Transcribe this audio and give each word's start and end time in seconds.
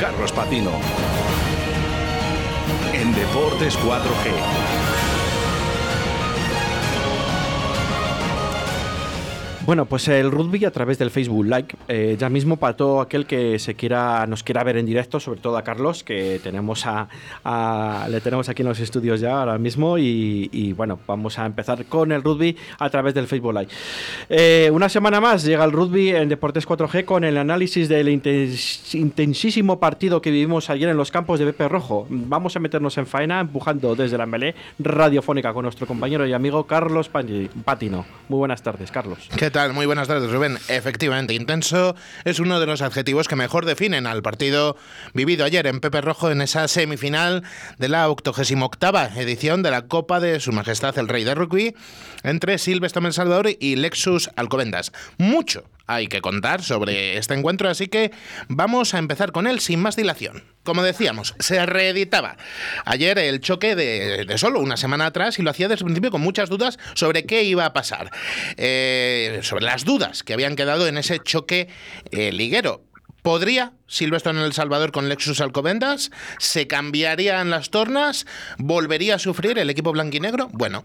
Carlos 0.00 0.32
Patino. 0.32 0.70
En 2.94 3.14
Deportes 3.14 3.78
4G. 3.78 4.99
Bueno, 9.70 9.84
pues 9.84 10.08
el 10.08 10.32
rugby 10.32 10.64
a 10.64 10.72
través 10.72 10.98
del 10.98 11.12
Facebook 11.12 11.44
Live. 11.44 11.68
Eh, 11.86 12.16
ya 12.18 12.28
mismo 12.28 12.56
para 12.56 12.74
todo 12.74 13.00
aquel 13.00 13.24
que 13.24 13.56
se 13.60 13.76
quiera, 13.76 14.26
nos 14.26 14.42
quiera 14.42 14.64
ver 14.64 14.76
en 14.76 14.84
directo, 14.84 15.20
sobre 15.20 15.38
todo 15.38 15.56
a 15.56 15.62
Carlos, 15.62 16.02
que 16.02 16.40
tenemos 16.42 16.84
a, 16.86 18.08
le 18.10 18.20
tenemos 18.20 18.48
aquí 18.48 18.62
en 18.62 18.68
los 18.68 18.80
estudios 18.80 19.20
ya 19.20 19.38
ahora 19.38 19.58
mismo. 19.58 19.96
Y, 19.96 20.72
bueno, 20.76 20.98
vamos 21.06 21.38
a 21.38 21.46
empezar 21.46 21.84
con 21.84 22.10
el 22.10 22.20
rugby 22.20 22.56
a 22.80 22.90
través 22.90 23.14
del 23.14 23.28
Facebook 23.28 23.54
Live. 23.54 23.68
Eh, 24.28 24.70
una 24.72 24.88
semana 24.88 25.20
más 25.20 25.44
llega 25.44 25.64
el 25.64 25.70
rugby 25.70 26.08
en 26.16 26.28
Deportes 26.28 26.66
4G 26.66 27.04
con 27.04 27.22
el 27.22 27.38
análisis 27.38 27.88
del 27.88 28.08
intensísimo 28.08 29.78
partido 29.78 30.20
que 30.20 30.32
vivimos 30.32 30.68
ayer 30.68 30.88
en 30.88 30.96
los 30.96 31.12
campos 31.12 31.38
de 31.38 31.46
Pepe 31.46 31.68
Rojo. 31.68 32.08
Vamos 32.10 32.56
a 32.56 32.58
meternos 32.58 32.98
en 32.98 33.06
faena 33.06 33.38
empujando 33.38 33.94
desde 33.94 34.18
la 34.18 34.26
melé 34.26 34.56
radiofónica 34.80 35.52
con 35.52 35.62
nuestro 35.62 35.86
compañero 35.86 36.26
y 36.26 36.32
amigo 36.32 36.66
Carlos 36.66 37.08
Patino. 37.08 38.04
Muy 38.28 38.38
buenas 38.38 38.64
tardes, 38.64 38.90
Carlos. 38.90 39.28
¿Qué 39.36 39.48
tal? 39.48 39.59
Muy 39.68 39.84
buenas 39.84 40.08
tardes, 40.08 40.30
Rubén. 40.30 40.58
Efectivamente, 40.68 41.34
intenso 41.34 41.94
es 42.24 42.40
uno 42.40 42.58
de 42.60 42.64
los 42.64 42.80
adjetivos 42.80 43.28
que 43.28 43.36
mejor 43.36 43.66
definen 43.66 44.06
al 44.06 44.22
partido 44.22 44.74
vivido 45.12 45.44
ayer 45.44 45.66
en 45.66 45.80
Pepe 45.80 46.00
Rojo 46.00 46.30
en 46.30 46.40
esa 46.40 46.66
semifinal 46.66 47.42
de 47.76 47.88
la 47.88 48.08
88 48.08 49.20
edición 49.20 49.62
de 49.62 49.70
la 49.70 49.82
Copa 49.82 50.18
de 50.18 50.40
Su 50.40 50.52
Majestad 50.52 50.96
el 50.98 51.08
Rey 51.08 51.24
de 51.24 51.34
Rugby 51.34 51.74
entre 52.22 52.56
Silvestre 52.56 53.12
Salvador 53.12 53.50
y 53.60 53.76
Lexus 53.76 54.30
Alcobendas. 54.34 54.92
Mucho 55.18 55.64
hay 55.90 56.06
que 56.06 56.20
contar 56.20 56.62
sobre 56.62 57.18
este 57.18 57.34
encuentro, 57.34 57.68
así 57.68 57.88
que 57.88 58.12
vamos 58.48 58.94
a 58.94 58.98
empezar 58.98 59.32
con 59.32 59.46
él 59.46 59.58
sin 59.58 59.80
más 59.80 59.96
dilación. 59.96 60.44
Como 60.62 60.82
decíamos, 60.82 61.34
se 61.40 61.64
reeditaba 61.66 62.36
ayer 62.84 63.18
el 63.18 63.40
choque 63.40 63.74
de, 63.74 64.32
solo 64.38 64.60
una 64.60 64.76
semana 64.76 65.06
atrás 65.06 65.38
y 65.38 65.42
lo 65.42 65.50
hacía 65.50 65.68
desde 65.68 65.80
el 65.80 65.86
principio 65.86 66.12
con 66.12 66.20
muchas 66.20 66.48
dudas 66.48 66.78
sobre 66.94 67.26
qué 67.26 67.42
iba 67.42 67.64
a 67.64 67.72
pasar, 67.72 68.10
eh, 68.56 69.40
sobre 69.42 69.64
las 69.64 69.84
dudas 69.84 70.22
que 70.22 70.32
habían 70.32 70.54
quedado 70.54 70.86
en 70.86 70.96
ese 70.96 71.18
choque 71.18 71.68
eh, 72.12 72.30
liguero. 72.30 72.84
¿Podría 73.22 73.72
Silvestre 73.86 74.30
en 74.30 74.38
El 74.38 74.52
Salvador 74.52 74.92
con 74.92 75.08
Lexus 75.08 75.40
Alcobendas? 75.40 76.10
¿Se 76.38 76.66
cambiarían 76.66 77.50
las 77.50 77.70
tornas? 77.70 78.26
¿Volvería 78.56 79.16
a 79.16 79.18
sufrir 79.18 79.58
el 79.58 79.68
equipo 79.68 79.92
blanquinegro? 79.92 80.48
Bueno, 80.52 80.84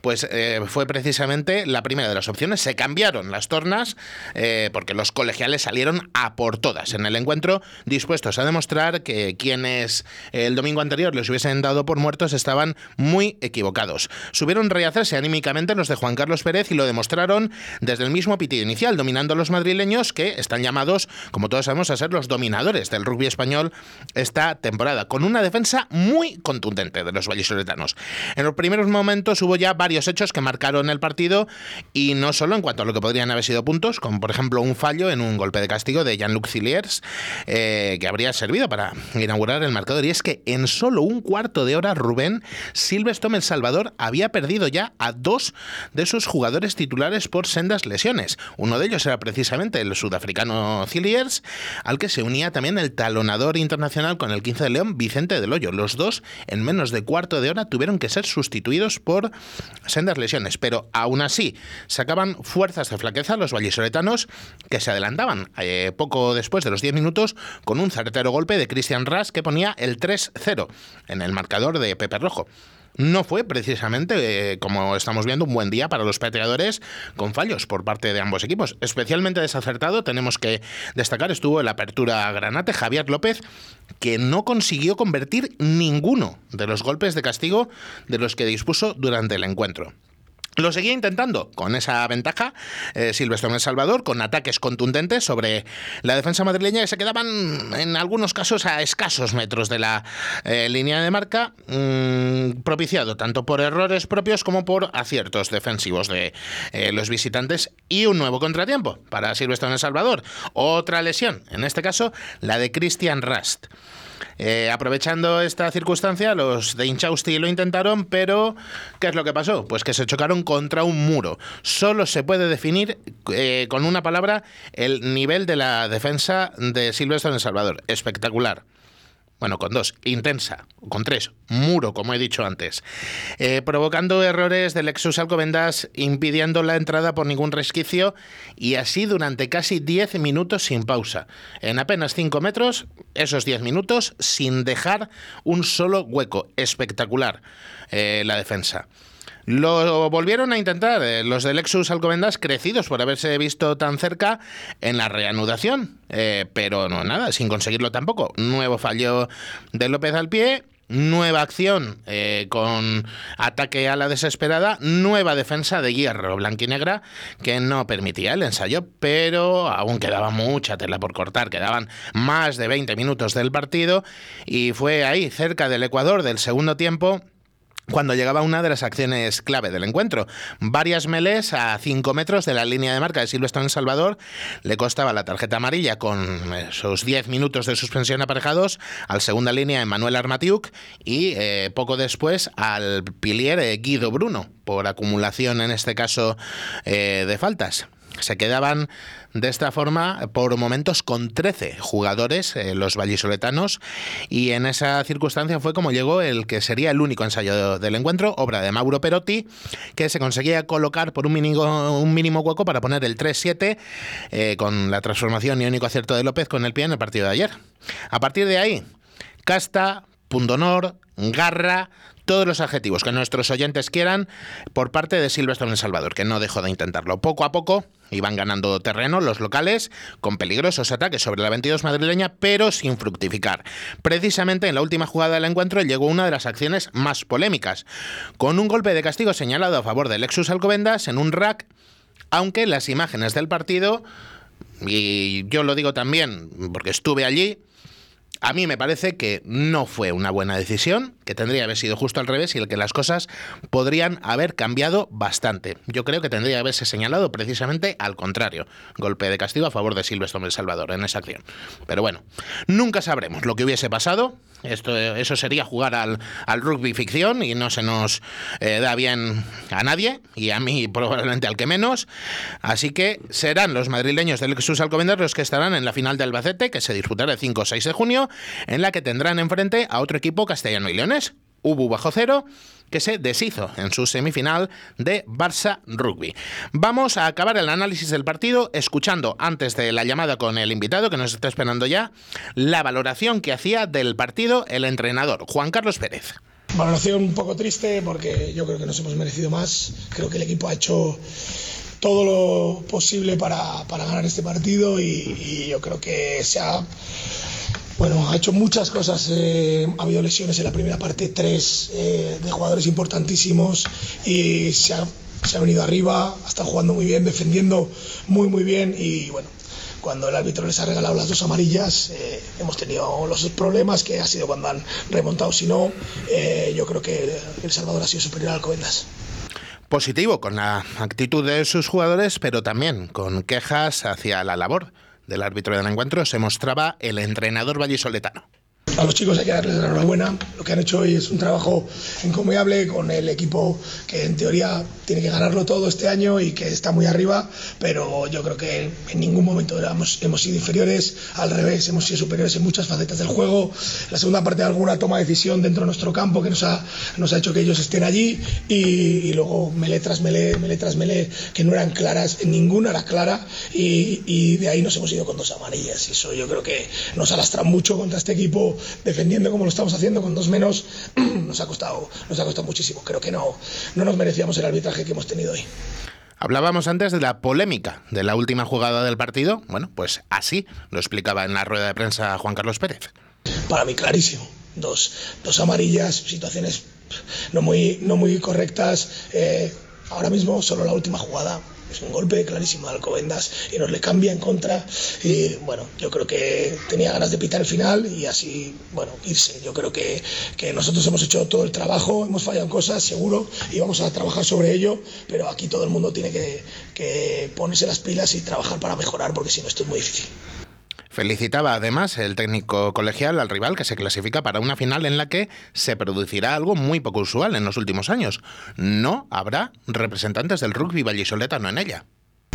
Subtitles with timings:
[0.00, 2.60] pues eh, fue precisamente la primera de las opciones.
[2.60, 3.96] Se cambiaron las tornas
[4.34, 9.36] eh, porque los colegiales salieron a por todas en el encuentro, dispuestos a demostrar que
[9.36, 14.10] quienes el domingo anterior les hubiesen dado por muertos estaban muy equivocados.
[14.32, 18.62] Subieron rehacerse anímicamente los de Juan Carlos Pérez y lo demostraron desde el mismo pitido
[18.62, 22.90] inicial, dominando a los madrileños que están llamados, como todos sabemos, a ser los dominadores
[22.90, 23.72] del rugby español
[24.14, 27.96] esta temporada, con una defensa muy contundente de los vallisoletanos.
[28.36, 31.48] En los primeros momentos hubo ya varios varios hechos que marcaron el partido
[31.92, 34.62] y no solo en cuanto a lo que podrían haber sido puntos, como por ejemplo
[34.62, 37.02] un fallo en un golpe de castigo de Jean-Luc Cilliers,
[37.46, 40.04] eh, que habría servido para inaugurar el marcador.
[40.04, 44.68] Y es que en solo un cuarto de hora, Rubén Silvestre El Salvador había perdido
[44.68, 45.54] ya a dos
[45.92, 48.38] de sus jugadores titulares por sendas lesiones.
[48.56, 51.42] Uno de ellos era precisamente el sudafricano Cilliers,
[51.82, 55.50] al que se unía también el talonador internacional con el 15 de León, Vicente del.
[55.50, 59.32] Los dos, en menos de cuarto de hora, tuvieron que ser sustituidos por
[59.86, 64.28] sendas lesiones, pero aún así sacaban fuerzas de flaqueza los vallisoletanos
[64.68, 68.68] que se adelantaban eh, poco después de los 10 minutos con un certero golpe de
[68.68, 70.68] Christian Ras que ponía el 3-0
[71.08, 72.46] en el marcador de Pepe Rojo
[72.96, 76.82] no fue precisamente, eh, como estamos viendo, un buen día para los pateadores
[77.16, 78.76] con fallos por parte de ambos equipos.
[78.80, 80.60] Especialmente desacertado, tenemos que
[80.94, 83.40] destacar, estuvo en la apertura Granate Javier López,
[83.98, 87.68] que no consiguió convertir ninguno de los golpes de castigo
[88.08, 89.92] de los que dispuso durante el encuentro.
[90.60, 92.52] Lo seguía intentando con esa ventaja
[92.94, 95.64] eh, Silvestre en El Salvador, con ataques contundentes sobre
[96.02, 97.26] la defensa madrileña que se quedaban
[97.74, 100.04] en algunos casos a escasos metros de la
[100.44, 106.34] eh, línea de marca, mm, propiciado tanto por errores propios como por aciertos defensivos de
[106.72, 110.22] eh, los visitantes y un nuevo contratiempo para Silvestre en El Salvador.
[110.52, 113.66] Otra lesión, en este caso la de Christian Rust.
[114.38, 118.56] Eh, aprovechando esta circunstancia, los de Inchausti lo intentaron, pero
[118.98, 119.66] ¿qué es lo que pasó?
[119.66, 121.38] Pues que se chocaron contra un muro.
[121.62, 122.98] Solo se puede definir
[123.32, 127.84] eh, con una palabra el nivel de la defensa de Silvestre en El Salvador.
[127.86, 128.64] Espectacular
[129.40, 132.84] bueno, con dos, intensa, con tres, muro, como he dicho antes,
[133.38, 138.14] eh, provocando errores del Lexus Alcobendas, impidiendo la entrada por ningún resquicio
[138.54, 141.26] y así durante casi 10 minutos sin pausa.
[141.62, 145.08] En apenas 5 metros, esos 10 minutos sin dejar
[145.42, 146.48] un solo hueco.
[146.56, 147.40] Espectacular
[147.90, 148.88] eh, la defensa.
[149.46, 154.38] Lo volvieron a intentar eh, los de Lexus Alcobendas, crecidos por haberse visto tan cerca
[154.80, 158.32] en la reanudación, eh, pero no nada, sin conseguirlo tampoco.
[158.36, 159.28] Nuevo fallo
[159.72, 163.06] de López al pie nueva acción eh, con
[163.38, 167.02] ataque a la desesperada, nueva defensa de hierro blanquinegra
[167.42, 172.68] que no permitía el ensayo, pero aún quedaba mucha tela por cortar, quedaban más de
[172.68, 174.04] 20 minutos del partido
[174.46, 177.20] y fue ahí, cerca del Ecuador del segundo tiempo,
[177.90, 180.26] cuando llegaba una de las acciones clave del encuentro.
[180.60, 184.18] Varias melés a 5 metros de la línea de marca de Silvestre en Salvador
[184.62, 188.78] le costaba la tarjeta amarilla con esos 10 minutos de suspensión aparejados
[189.08, 190.68] al segunda línea Manuel Armatiuk
[191.04, 196.36] y eh, poco después al pilier eh, Guido Bruno por acumulación en este caso
[196.84, 197.88] eh, de faltas.
[198.18, 198.88] Se quedaban
[199.32, 203.80] de esta forma por momentos con 13 jugadores, eh, los vallisoletanos,
[204.28, 208.34] y en esa circunstancia fue como llegó el que sería el único ensayo del encuentro,
[208.36, 209.46] obra de Mauro Perotti,
[209.94, 213.78] que se conseguía colocar por un mínimo, un mínimo hueco para poner el 3-7
[214.30, 217.26] eh, con la transformación y único acierto de López con el pie en el partido
[217.26, 217.50] de ayer.
[218.10, 218.82] A partir de ahí,
[219.44, 221.90] casta, pundonor, garra,
[222.30, 224.28] todos los adjetivos que nuestros oyentes quieran
[224.72, 227.20] por parte de Silvestre en El Salvador, que no dejó de intentarlo.
[227.20, 229.90] Poco a poco iban ganando terreno los locales
[230.20, 233.64] con peligrosos ataques sobre la 22 madrileña, pero sin fructificar.
[234.02, 237.84] Precisamente en la última jugada del encuentro llegó una de las acciones más polémicas,
[238.36, 241.66] con un golpe de castigo señalado a favor del Lexus Alcobendas en un rack,
[242.30, 244.04] aunque las imágenes del partido,
[244.86, 247.58] y yo lo digo también porque estuve allí,
[248.40, 251.96] a mí me parece que no fue una buena decisión, que tendría que haber sido
[251.96, 253.28] justo al revés y el que las cosas
[253.68, 255.76] podrían haber cambiado bastante.
[255.86, 258.66] Yo creo que tendría que haberse señalado precisamente al contrario.
[258.96, 261.42] Golpe de castigo a favor de Silvestre El Salvador en esa acción.
[261.86, 262.22] Pero bueno,
[262.66, 264.36] nunca sabremos lo que hubiese pasado.
[264.62, 266.18] Esto, eso sería jugar al,
[266.60, 268.22] rugby ficción y no se nos
[268.60, 272.08] eh, da bien a nadie y a mí probablemente al que menos.
[272.60, 276.28] Así que serán los madrileños del Jesús Alcobendas los que estarán en la final del
[276.28, 278.28] Albacete, que se disputará el 5 o 6 de junio,
[278.66, 282.44] en la que tendrán enfrente a otro equipo castellano y leones, Ubu bajo cero,
[282.90, 284.68] que se deshizo en su semifinal
[284.98, 286.34] de Barça Rugby.
[286.72, 291.08] Vamos a acabar el análisis del partido escuchando, antes de la llamada con el invitado
[291.08, 292.12] que nos está esperando ya,
[292.54, 296.34] la valoración que hacía del partido el entrenador Juan Carlos Pérez.
[296.76, 299.92] Valoración un poco triste porque yo creo que nos hemos merecido más.
[300.10, 301.18] Creo que el equipo ha hecho
[301.98, 306.84] todo lo posible para, ganar este partido y, y yo creo que se ha
[308.00, 309.28] bueno, ha hecho muchas cosas.
[309.30, 313.86] Eh, ha habido lesiones en la primera parte, tres eh, de jugadores importantísimos
[314.24, 315.06] y se ha,
[315.60, 317.90] venido arriba, ha estado jugando muy bien, defendiendo
[318.26, 319.48] muy, muy bien y bueno.
[320.00, 324.18] Cuando el árbitro les ha regalado las dos amarillas, eh, hemos tenido los problemas que
[324.18, 325.52] ha sido cuando han remontado.
[325.52, 325.92] Si no,
[326.74, 329.04] yo creo que El Salvador ha sido superior al Covendas
[329.90, 334.92] positivo con la actitud de sus jugadores, pero también con quejas hacia la labor
[335.30, 338.50] del árbitro del encuentro se mostraba el entrenador vallisoletano.
[338.98, 340.36] A los chicos hay que darles la enhorabuena.
[340.58, 341.88] Lo que han hecho hoy es un trabajo
[342.22, 346.68] encomiable con el equipo que en teoría tiene que ganarlo todo este año y que
[346.68, 347.48] está muy arriba,
[347.78, 352.54] pero yo creo que en ningún momento hemos sido inferiores, al revés, hemos sido superiores
[352.56, 353.70] en muchas facetas del juego.
[354.10, 356.84] La segunda parte de alguna toma de decisión dentro de nuestro campo que nos ha,
[357.16, 361.30] nos ha hecho que ellos estén allí y, luego melé tras melé, melé tras melé,
[361.54, 365.36] que no eran claras, ninguna era clara y, y de ahí nos hemos ido con
[365.36, 366.08] dos amarillas.
[366.08, 366.86] Y eso yo creo que
[367.16, 370.84] nos alastra mucho contra este equipo defendiendo como lo estamos haciendo con dos menos,
[371.16, 373.02] nos ha costado, nos ha costado muchísimo.
[373.04, 373.56] Creo que no,
[373.94, 375.64] no nos merecíamos el arbitraje que hemos tenido hoy.
[376.38, 379.62] Hablábamos antes de la polémica de la última jugada del partido.
[379.68, 383.10] Bueno, pues así lo explicaba en la rueda de prensa Juan Carlos Pérez.
[383.68, 384.48] Para mí clarísimo.
[384.74, 385.12] Dos,
[385.44, 386.84] dos amarillas, situaciones
[387.52, 389.10] no muy, no muy correctas.
[389.32, 389.72] Eh,
[390.10, 394.00] ahora mismo solo la última jugada es un golpe clarísimo de Alcobendas y nos le
[394.00, 394.84] cambia en contra.
[395.22, 399.60] Y bueno, yo creo que tenía ganas de pitar el final y así, bueno, irse.
[399.64, 400.22] Yo creo que,
[400.56, 404.12] que nosotros hemos hecho todo el trabajo, hemos fallado en cosas, seguro, y vamos a
[404.12, 406.62] trabajar sobre ello, pero aquí todo el mundo tiene que,
[406.94, 410.26] que ponerse las pilas y trabajar para mejorar, porque si no, esto es muy difícil.
[411.10, 415.28] Felicitaba además el técnico colegial al rival que se clasifica para una final en la
[415.28, 418.40] que se producirá algo muy poco usual en los últimos años.
[418.76, 422.04] No habrá representantes del rugby vallisoletano en ella.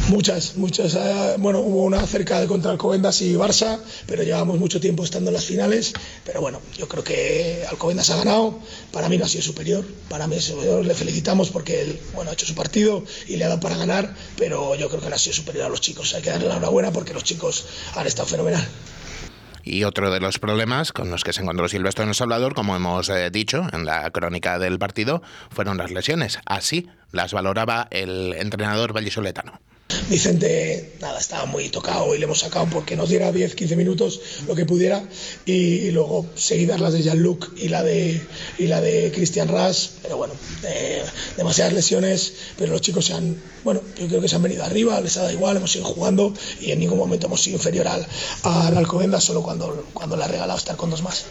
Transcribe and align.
Muchas, 0.09 0.55
muchas. 0.55 0.93
Eh, 0.93 1.35
bueno, 1.39 1.62
hubo 1.62 1.83
una 1.83 2.05
cerca 2.05 2.39
de 2.39 2.45
contra 2.45 2.69
Alcobendas 2.69 3.21
y 3.24 3.33
Barça, 3.33 3.79
pero 4.05 4.21
llevamos 4.21 4.59
mucho 4.59 4.79
tiempo 4.79 5.03
estando 5.03 5.31
en 5.31 5.33
las 5.33 5.45
finales. 5.45 5.93
Pero 6.24 6.41
bueno, 6.41 6.62
yo 6.77 6.88
creo 6.88 7.03
que 7.03 7.65
Alcobendas 7.67 8.12
ha 8.12 8.17
ganado. 8.17 8.59
Para 8.91 9.09
mí 9.09 9.17
no 9.17 9.25
ha 9.25 9.27
sido 9.27 9.41
superior. 9.41 9.83
Para 10.07 10.27
mí 10.27 10.35
es 10.35 10.43
superior. 10.43 10.85
Le 10.85 10.93
felicitamos 10.93 11.50
porque 11.50 11.81
él 11.81 12.00
bueno, 12.13 12.29
ha 12.29 12.33
hecho 12.33 12.45
su 12.45 12.53
partido 12.53 13.03
y 13.27 13.38
le 13.38 13.45
ha 13.45 13.47
dado 13.47 13.59
para 13.62 13.77
ganar. 13.77 14.13
Pero 14.38 14.75
yo 14.75 14.89
creo 14.89 15.01
que 15.01 15.09
no 15.09 15.15
ha 15.15 15.17
sido 15.17 15.35
superior 15.35 15.65
a 15.65 15.69
los 15.69 15.81
chicos. 15.81 16.13
Hay 16.13 16.21
que 16.21 16.29
darle 16.29 16.47
la 16.50 16.57
enhorabuena 16.57 16.91
porque 16.91 17.13
los 17.13 17.24
chicos 17.24 17.65
han 17.95 18.05
estado 18.05 18.27
fenomenal. 18.27 18.65
Y 19.63 19.85
otro 19.85 20.12
de 20.12 20.19
los 20.19 20.38
problemas 20.38 20.93
con 20.93 21.09
los 21.09 21.24
que 21.24 21.33
se 21.33 21.41
encontró 21.41 21.67
Silvestre 21.67 22.03
en 22.03 22.09
El 22.09 22.15
Salvador, 22.15 22.53
como 22.53 22.75
hemos 22.75 23.09
eh, 23.09 23.31
dicho 23.31 23.67
en 23.74 23.85
la 23.85 24.12
crónica 24.12 24.59
del 24.59 24.77
partido, 24.77 25.24
fueron 25.50 25.79
las 25.79 25.89
lesiones. 25.89 26.38
Así 26.45 26.88
las 27.12 27.33
valoraba 27.33 27.88
el 27.89 28.33
entrenador 28.33 28.93
vallisoletano. 28.93 29.59
Vicente, 30.09 30.93
nada, 31.01 31.19
estaba 31.19 31.45
muy 31.45 31.69
tocado 31.69 32.13
y 32.13 32.19
le 32.19 32.25
hemos 32.25 32.39
sacado 32.39 32.67
porque 32.71 32.95
nos 32.95 33.09
diera 33.09 33.31
10, 33.31 33.55
15 33.55 33.75
minutos 33.75 34.21
lo 34.47 34.53
que 34.53 34.63
pudiera 34.63 35.03
y, 35.45 35.89
luego 35.89 36.27
seguidas 36.35 36.79
las 36.79 36.93
de 36.93 37.01
Jean-Luc 37.01 37.53
y 37.57 37.69
la 37.69 37.81
de, 37.81 38.21
y 38.59 38.67
la 38.67 38.81
de 38.81 39.12
Christian 39.12 39.47
Ras, 39.47 39.93
pero 40.03 40.17
bueno, 40.17 40.35
eh, 40.63 41.03
demasiadas 41.38 41.74
lesiones, 41.74 42.33
pero 42.55 42.74
los 42.74 42.81
chicos 42.81 43.05
se 43.05 43.13
han, 43.13 43.35
bueno, 43.63 43.81
yo 44.00 44.07
creo 44.07 44.21
que 44.21 44.29
se 44.29 44.35
han 44.35 44.43
venido 44.43 44.63
arriba, 44.63 45.01
les 45.01 45.17
ha 45.17 45.21
dado 45.21 45.33
igual, 45.33 45.57
hemos 45.57 45.75
ido 45.75 45.85
jugando 45.85 46.33
y 46.62 46.69
en 46.69 46.79
ningún 46.79 47.00
momento 47.00 47.25
hemos 47.25 47.41
sido 47.41 47.57
inferior 47.57 47.88
al, 47.88 48.05
al 48.43 48.77
Alcobendas, 48.77 49.24
solo 49.24 49.41
cuando, 49.41 49.88
cuando 49.93 50.15
le 50.17 50.24
ha 50.24 50.27
regalado 50.27 50.59
estar 50.59 50.75
con 50.75 50.91
dos 50.91 51.01
más. 51.01 51.25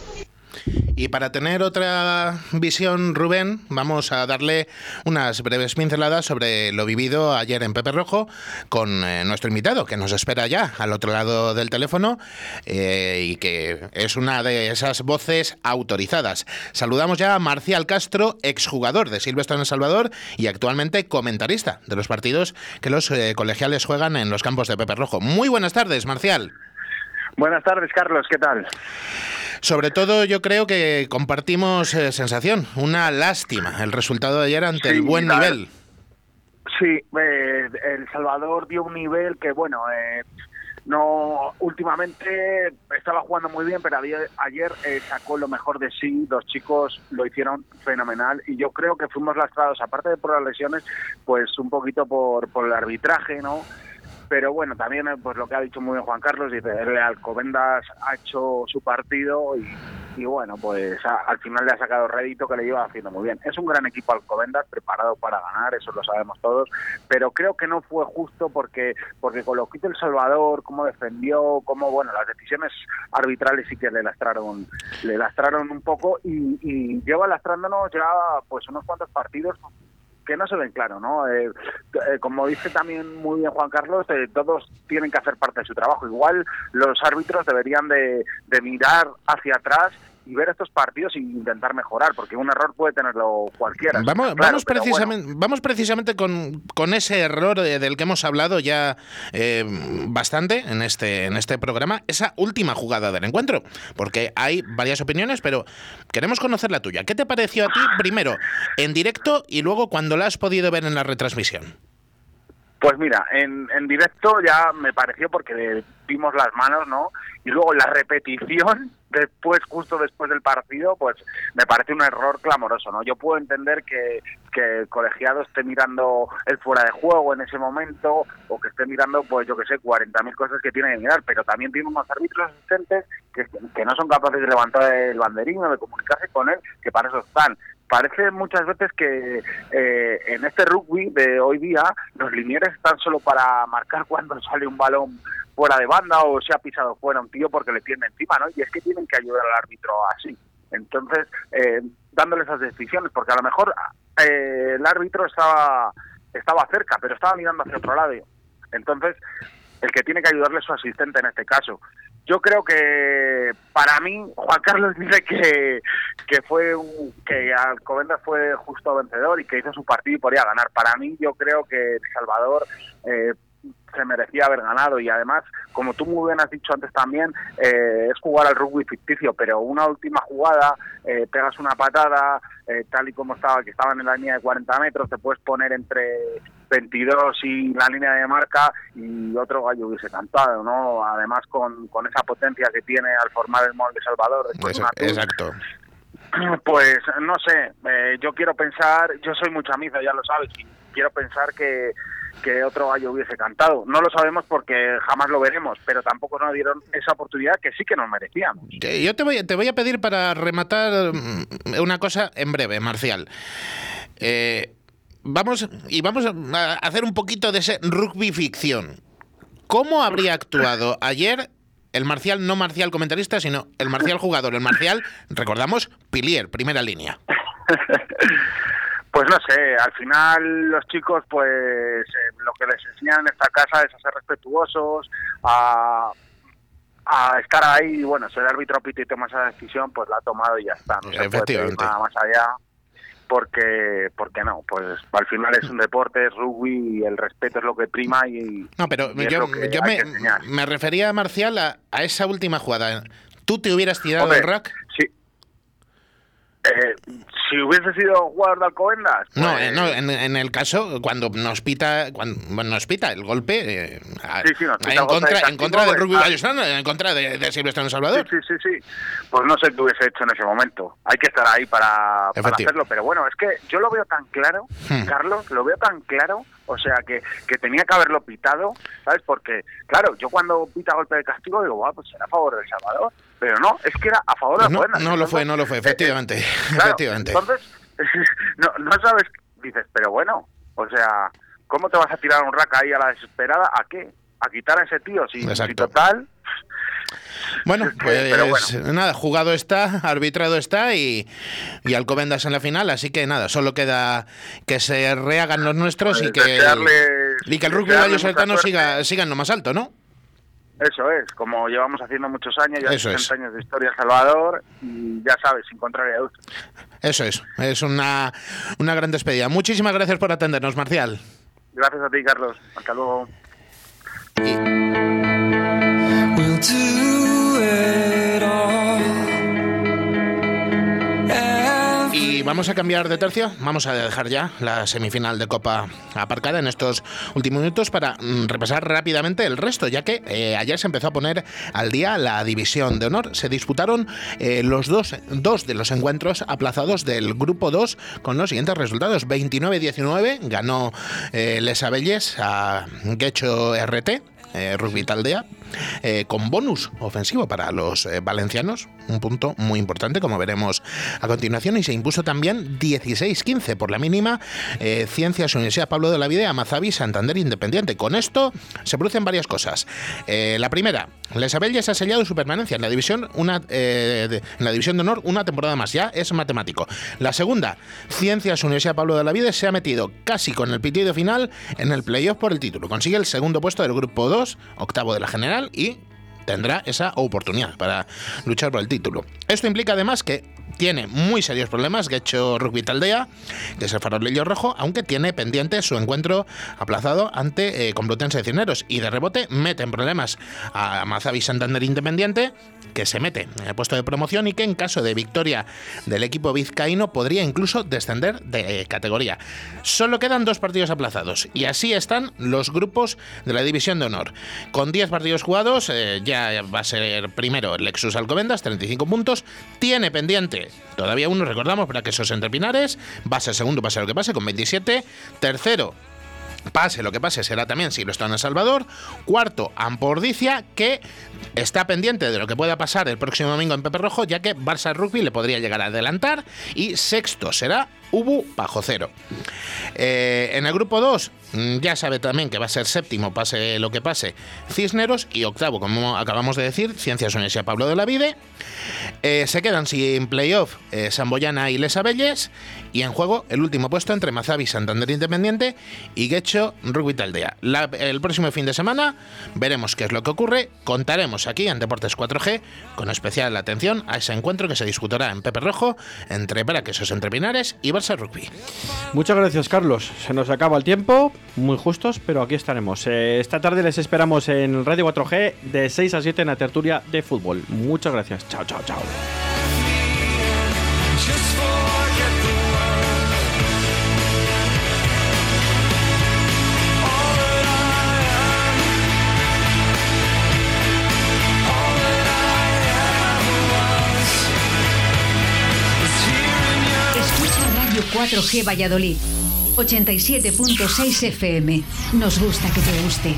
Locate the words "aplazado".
396.78-397.30